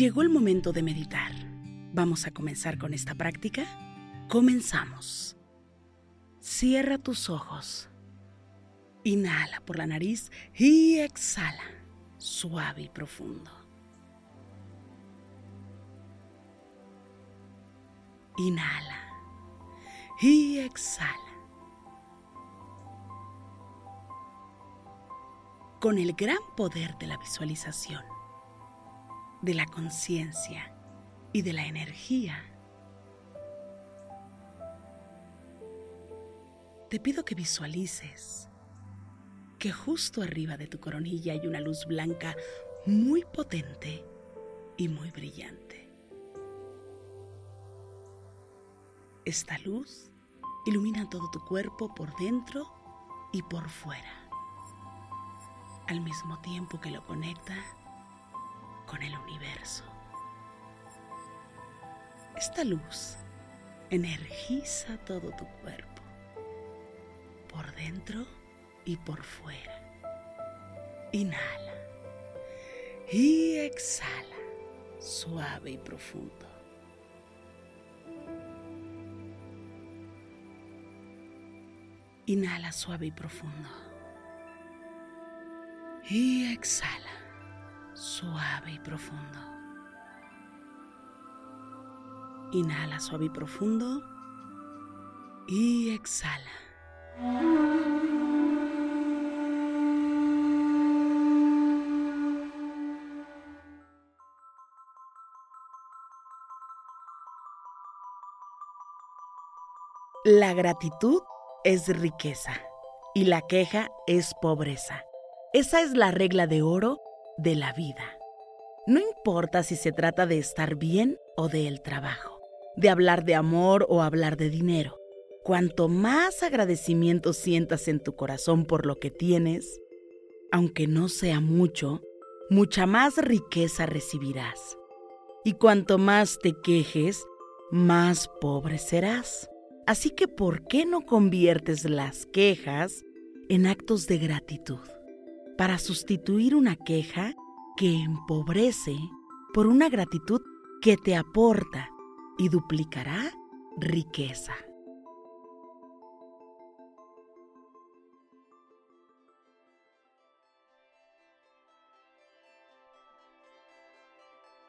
[0.00, 1.30] Llegó el momento de meditar.
[1.92, 3.66] ¿Vamos a comenzar con esta práctica?
[4.30, 5.36] Comenzamos.
[6.40, 7.90] Cierra tus ojos.
[9.04, 11.62] Inhala por la nariz y exhala,
[12.16, 13.50] suave y profundo.
[18.38, 19.04] Inhala
[20.22, 21.12] y exhala.
[25.78, 28.02] Con el gran poder de la visualización,
[29.42, 30.74] de la conciencia
[31.32, 32.36] y de la energía,
[36.90, 38.48] te pido que visualices
[39.58, 42.34] que justo arriba de tu coronilla hay una luz blanca
[42.86, 44.04] muy potente
[44.76, 45.88] y muy brillante.
[49.24, 50.10] Esta luz
[50.66, 52.72] ilumina todo tu cuerpo por dentro
[53.32, 54.28] y por fuera,
[55.86, 57.54] al mismo tiempo que lo conecta
[58.90, 59.84] con el universo.
[62.36, 63.16] Esta luz
[63.88, 66.02] energiza todo tu cuerpo,
[67.48, 68.26] por dentro
[68.84, 69.78] y por fuera.
[71.12, 71.74] Inhala
[73.12, 74.36] y exhala,
[74.98, 76.48] suave y profundo.
[82.26, 83.68] Inhala suave y profundo.
[86.08, 87.19] Y exhala,
[88.00, 89.38] suave y profundo.
[92.52, 94.02] Inhala suave y profundo.
[95.46, 96.50] Y exhala.
[110.24, 111.22] La gratitud
[111.64, 112.52] es riqueza
[113.14, 115.04] y la queja es pobreza.
[115.52, 117.00] Esa es la regla de oro
[117.40, 118.18] de la vida.
[118.86, 122.40] No importa si se trata de estar bien o de el trabajo,
[122.76, 124.98] de hablar de amor o hablar de dinero.
[125.42, 129.80] Cuanto más agradecimiento sientas en tu corazón por lo que tienes,
[130.52, 132.02] aunque no sea mucho,
[132.50, 134.76] mucha más riqueza recibirás.
[135.44, 137.24] Y cuanto más te quejes,
[137.70, 139.48] más pobre serás.
[139.86, 143.04] Así que, ¿por qué no conviertes las quejas
[143.48, 144.80] en actos de gratitud?
[145.60, 147.34] Para sustituir una queja
[147.76, 148.96] que empobrece
[149.52, 150.40] por una gratitud
[150.80, 151.90] que te aporta
[152.38, 153.30] y duplicará
[153.76, 154.54] riqueza.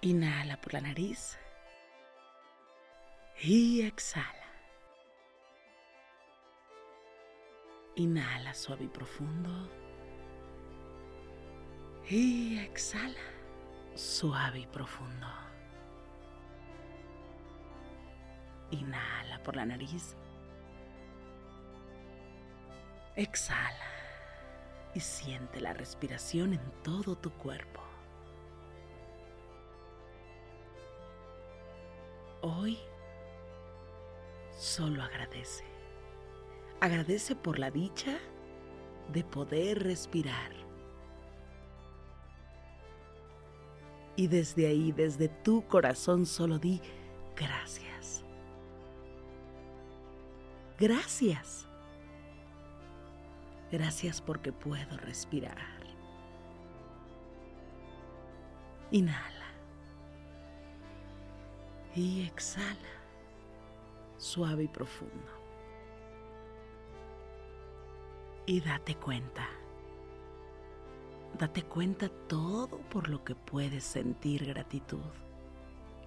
[0.00, 1.38] Inhala por la nariz
[3.40, 4.26] y exhala.
[7.94, 9.91] Inhala suave y profundo.
[12.08, 13.20] Y exhala
[13.94, 15.26] suave y profundo.
[18.70, 20.16] Inhala por la nariz.
[23.14, 23.92] Exhala
[24.94, 27.82] y siente la respiración en todo tu cuerpo.
[32.40, 32.78] Hoy
[34.58, 35.64] solo agradece.
[36.80, 38.18] Agradece por la dicha
[39.12, 40.50] de poder respirar.
[44.16, 46.80] Y desde ahí, desde tu corazón, solo di
[47.34, 48.24] gracias.
[50.78, 51.66] Gracias.
[53.70, 55.56] Gracias porque puedo respirar.
[58.90, 59.46] Inhala.
[61.94, 62.76] Y exhala.
[64.18, 65.32] Suave y profundo.
[68.44, 69.48] Y date cuenta.
[71.38, 75.00] Date cuenta todo por lo que puedes sentir gratitud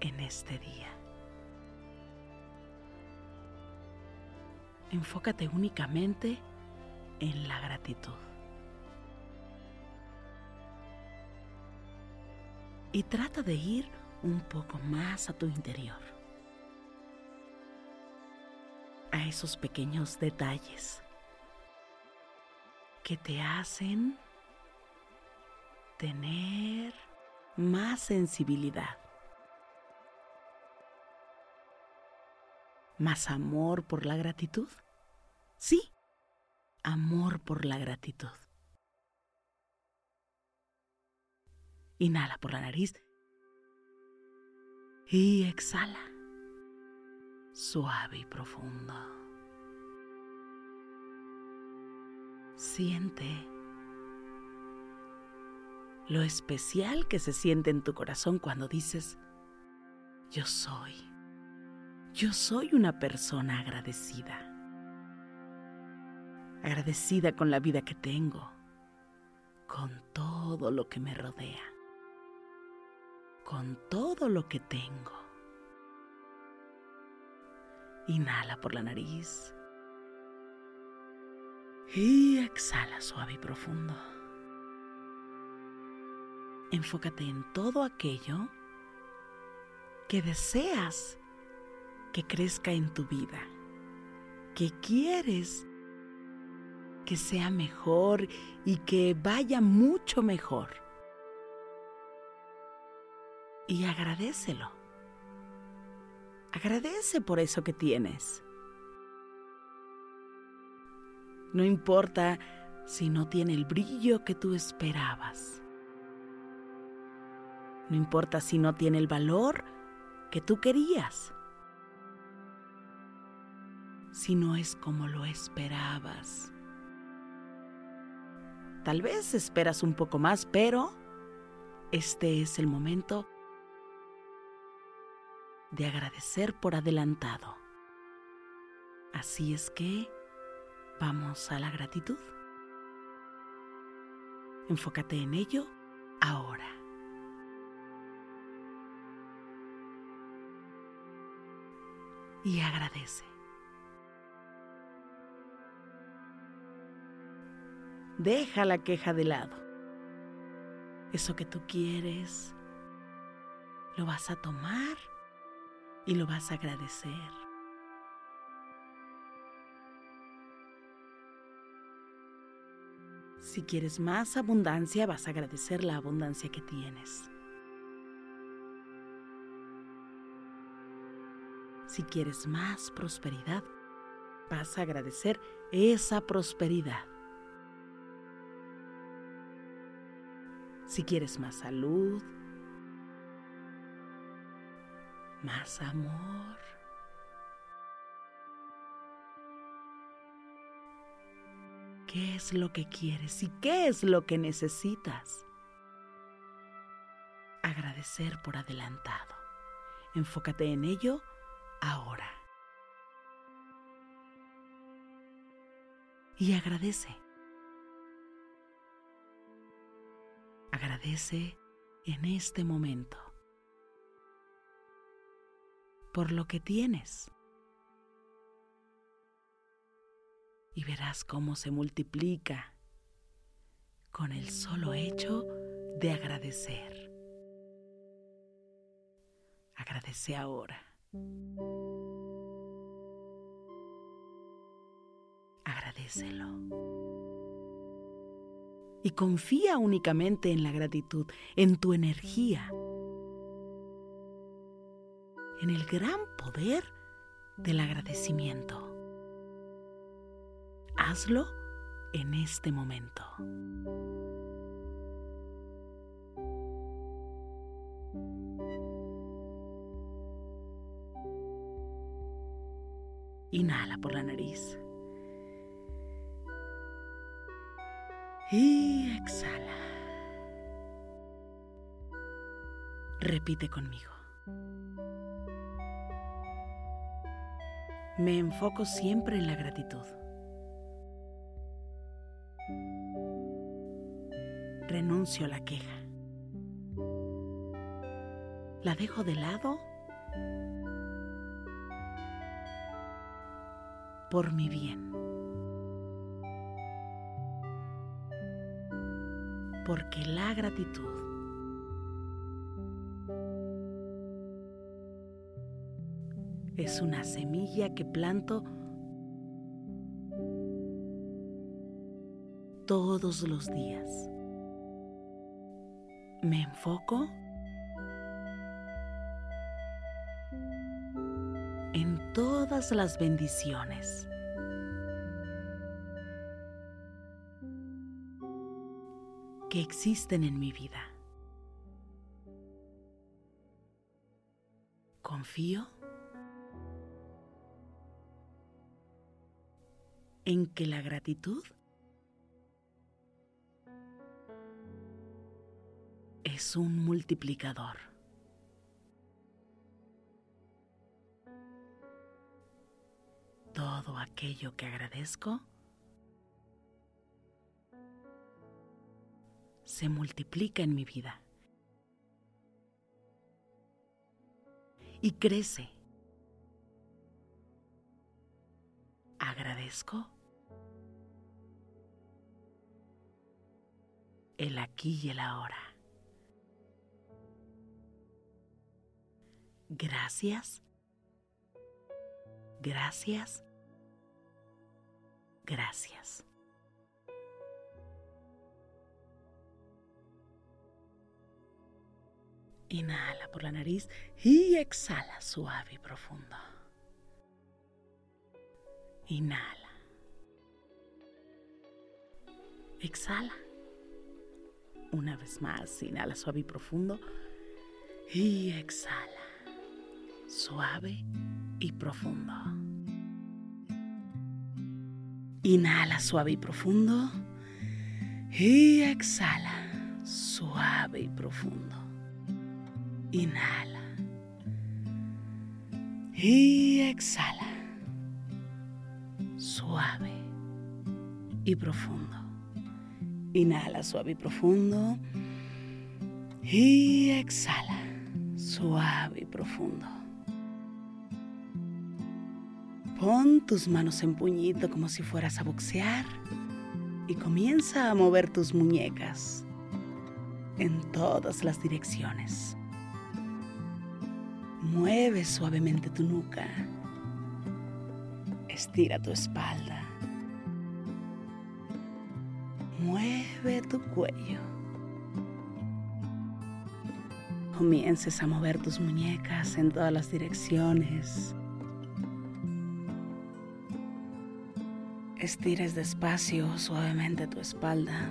[0.00, 0.88] en este día.
[4.90, 6.38] Enfócate únicamente
[7.18, 8.14] en la gratitud.
[12.92, 13.88] Y trata de ir
[14.22, 16.00] un poco más a tu interior.
[19.10, 21.02] A esos pequeños detalles
[23.02, 24.16] que te hacen
[25.96, 26.94] tener
[27.56, 28.98] más sensibilidad,
[32.98, 34.68] más amor por la gratitud.
[35.58, 35.90] Sí,
[36.82, 38.28] amor por la gratitud.
[41.98, 42.94] Inhala por la nariz
[45.08, 46.00] y exhala,
[47.54, 48.94] suave y profundo.
[52.56, 53.55] Siente
[56.08, 59.18] lo especial que se siente en tu corazón cuando dices,
[60.30, 60.94] yo soy,
[62.12, 64.42] yo soy una persona agradecida.
[66.62, 68.50] Agradecida con la vida que tengo,
[69.66, 71.62] con todo lo que me rodea,
[73.44, 75.12] con todo lo que tengo.
[78.08, 79.52] Inhala por la nariz
[81.94, 84.15] y exhala suave y profundo
[86.70, 88.48] enfócate en todo aquello
[90.08, 91.18] que deseas
[92.12, 93.40] que crezca en tu vida,
[94.54, 95.66] que quieres
[97.04, 98.26] que sea mejor
[98.64, 100.70] y que vaya mucho mejor.
[103.68, 104.70] Y agradecelo.
[106.52, 108.42] Agradece por eso que tienes.
[111.52, 112.38] No importa
[112.86, 115.62] si no tiene el brillo que tú esperabas.
[117.88, 119.64] No importa si no tiene el valor
[120.30, 121.32] que tú querías.
[124.10, 126.52] Si no es como lo esperabas.
[128.84, 130.92] Tal vez esperas un poco más, pero
[131.92, 133.28] este es el momento
[135.70, 137.56] de agradecer por adelantado.
[139.12, 140.10] Así es que
[141.00, 142.18] vamos a la gratitud.
[144.68, 145.66] Enfócate en ello
[146.20, 146.85] ahora.
[152.46, 153.24] Y agradece.
[158.18, 159.56] Deja la queja de lado.
[161.12, 162.54] Eso que tú quieres,
[163.96, 164.96] lo vas a tomar
[166.06, 167.32] y lo vas a agradecer.
[173.40, 177.28] Si quieres más abundancia, vas a agradecer la abundancia que tienes.
[181.86, 183.62] Si quieres más prosperidad,
[184.50, 185.40] vas a agradecer
[185.70, 187.06] esa prosperidad.
[190.84, 192.22] Si quieres más salud,
[195.42, 196.58] más amor,
[202.08, 205.46] ¿qué es lo que quieres y qué es lo que necesitas?
[207.62, 209.34] Agradecer por adelantado.
[210.14, 211.20] Enfócate en ello
[211.86, 212.30] ahora.
[216.38, 217.08] Y agradece.
[220.72, 221.56] Agradece
[222.04, 223.16] en este momento
[226.12, 227.30] por lo que tienes.
[230.74, 232.74] Y verás cómo se multiplica
[234.10, 235.44] con el solo hecho
[235.98, 237.10] de agradecer.
[239.74, 240.85] Agradece ahora.
[245.64, 246.46] Agradecelo.
[249.02, 252.70] Y confía únicamente en la gratitud, en tu energía,
[255.62, 256.84] en el gran poder
[257.56, 258.82] del agradecimiento.
[260.96, 261.46] Hazlo
[262.12, 263.22] en este momento.
[273.50, 274.78] Inhala por la nariz.
[278.50, 279.76] Y exhala.
[283.20, 284.12] Repite conmigo.
[288.18, 290.06] Me enfoco siempre en la gratitud.
[294.88, 295.96] Renuncio a la queja.
[298.82, 299.78] La dejo de lado
[304.30, 305.12] por mi bien.
[309.84, 311.16] Porque la gratitud
[316.76, 318.64] es una semilla que planto
[322.86, 324.28] todos los días.
[326.42, 327.28] Me enfoco
[332.68, 334.26] todas las bendiciones.
[339.70, 341.02] que existen en mi vida.
[345.22, 345.88] Confío
[350.44, 351.64] en que la gratitud
[356.44, 358.05] es un multiplicador.
[364.06, 365.60] Todo aquello que agradezco
[369.84, 371.40] se multiplica en mi vida
[375.20, 375.90] y crece.
[379.40, 380.24] Agradezco
[384.56, 385.96] el aquí y el ahora.
[389.88, 390.80] Gracias,
[392.80, 393.65] gracias,
[395.66, 396.44] gracias.
[402.88, 404.08] Inhala por la nariz
[404.42, 406.56] y exhala suave y profundo.
[409.26, 409.90] Inhala.
[413.00, 413.52] Exhala.
[415.12, 417.18] Una vez más, inhala suave y profundo.
[418.32, 419.42] Y exhala.
[420.46, 421.24] Suave
[421.80, 422.85] y profundo.
[425.66, 427.28] Inhala suave y profundo.
[428.52, 429.74] Y exhala.
[430.22, 431.96] Suave y profundo.
[433.32, 434.00] Inhala.
[436.36, 437.66] Y exhala.
[439.56, 440.30] Suave
[441.64, 442.36] y profundo.
[443.52, 445.18] Inhala suave y profundo.
[446.62, 447.98] Y exhala.
[448.54, 450.15] Suave y profundo.
[453.26, 456.24] Pon tus manos en puñito como si fueras a boxear
[457.26, 459.64] y comienza a mover tus muñecas
[460.78, 462.76] en todas las direcciones.
[464.80, 466.68] Mueve suavemente tu nuca.
[468.68, 470.00] Estira tu espalda.
[473.00, 474.60] Mueve tu cuello.
[477.76, 481.56] Comiences a mover tus muñecas en todas las direcciones.
[485.46, 488.28] Estires despacio, suavemente tu espalda.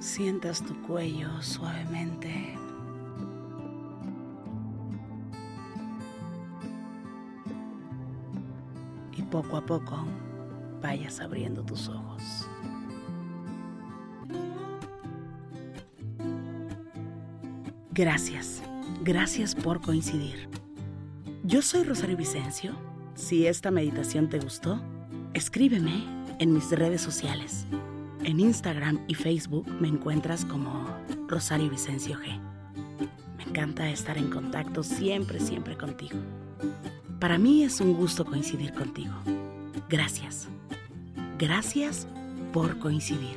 [0.00, 2.56] Sientas tu cuello suavemente.
[9.16, 10.04] Y poco a poco
[10.82, 12.48] vayas abriendo tus ojos.
[17.92, 18.64] Gracias,
[19.04, 20.48] gracias por coincidir.
[21.44, 22.91] Yo soy Rosario Vicencio.
[23.14, 24.80] Si esta meditación te gustó,
[25.34, 26.04] escríbeme
[26.38, 27.66] en mis redes sociales.
[28.24, 30.86] En Instagram y Facebook me encuentras como
[31.28, 32.40] Rosario Vicencio G.
[33.36, 36.18] Me encanta estar en contacto siempre, siempre contigo.
[37.20, 39.14] Para mí es un gusto coincidir contigo.
[39.88, 40.48] Gracias.
[41.38, 42.06] Gracias
[42.52, 43.36] por coincidir.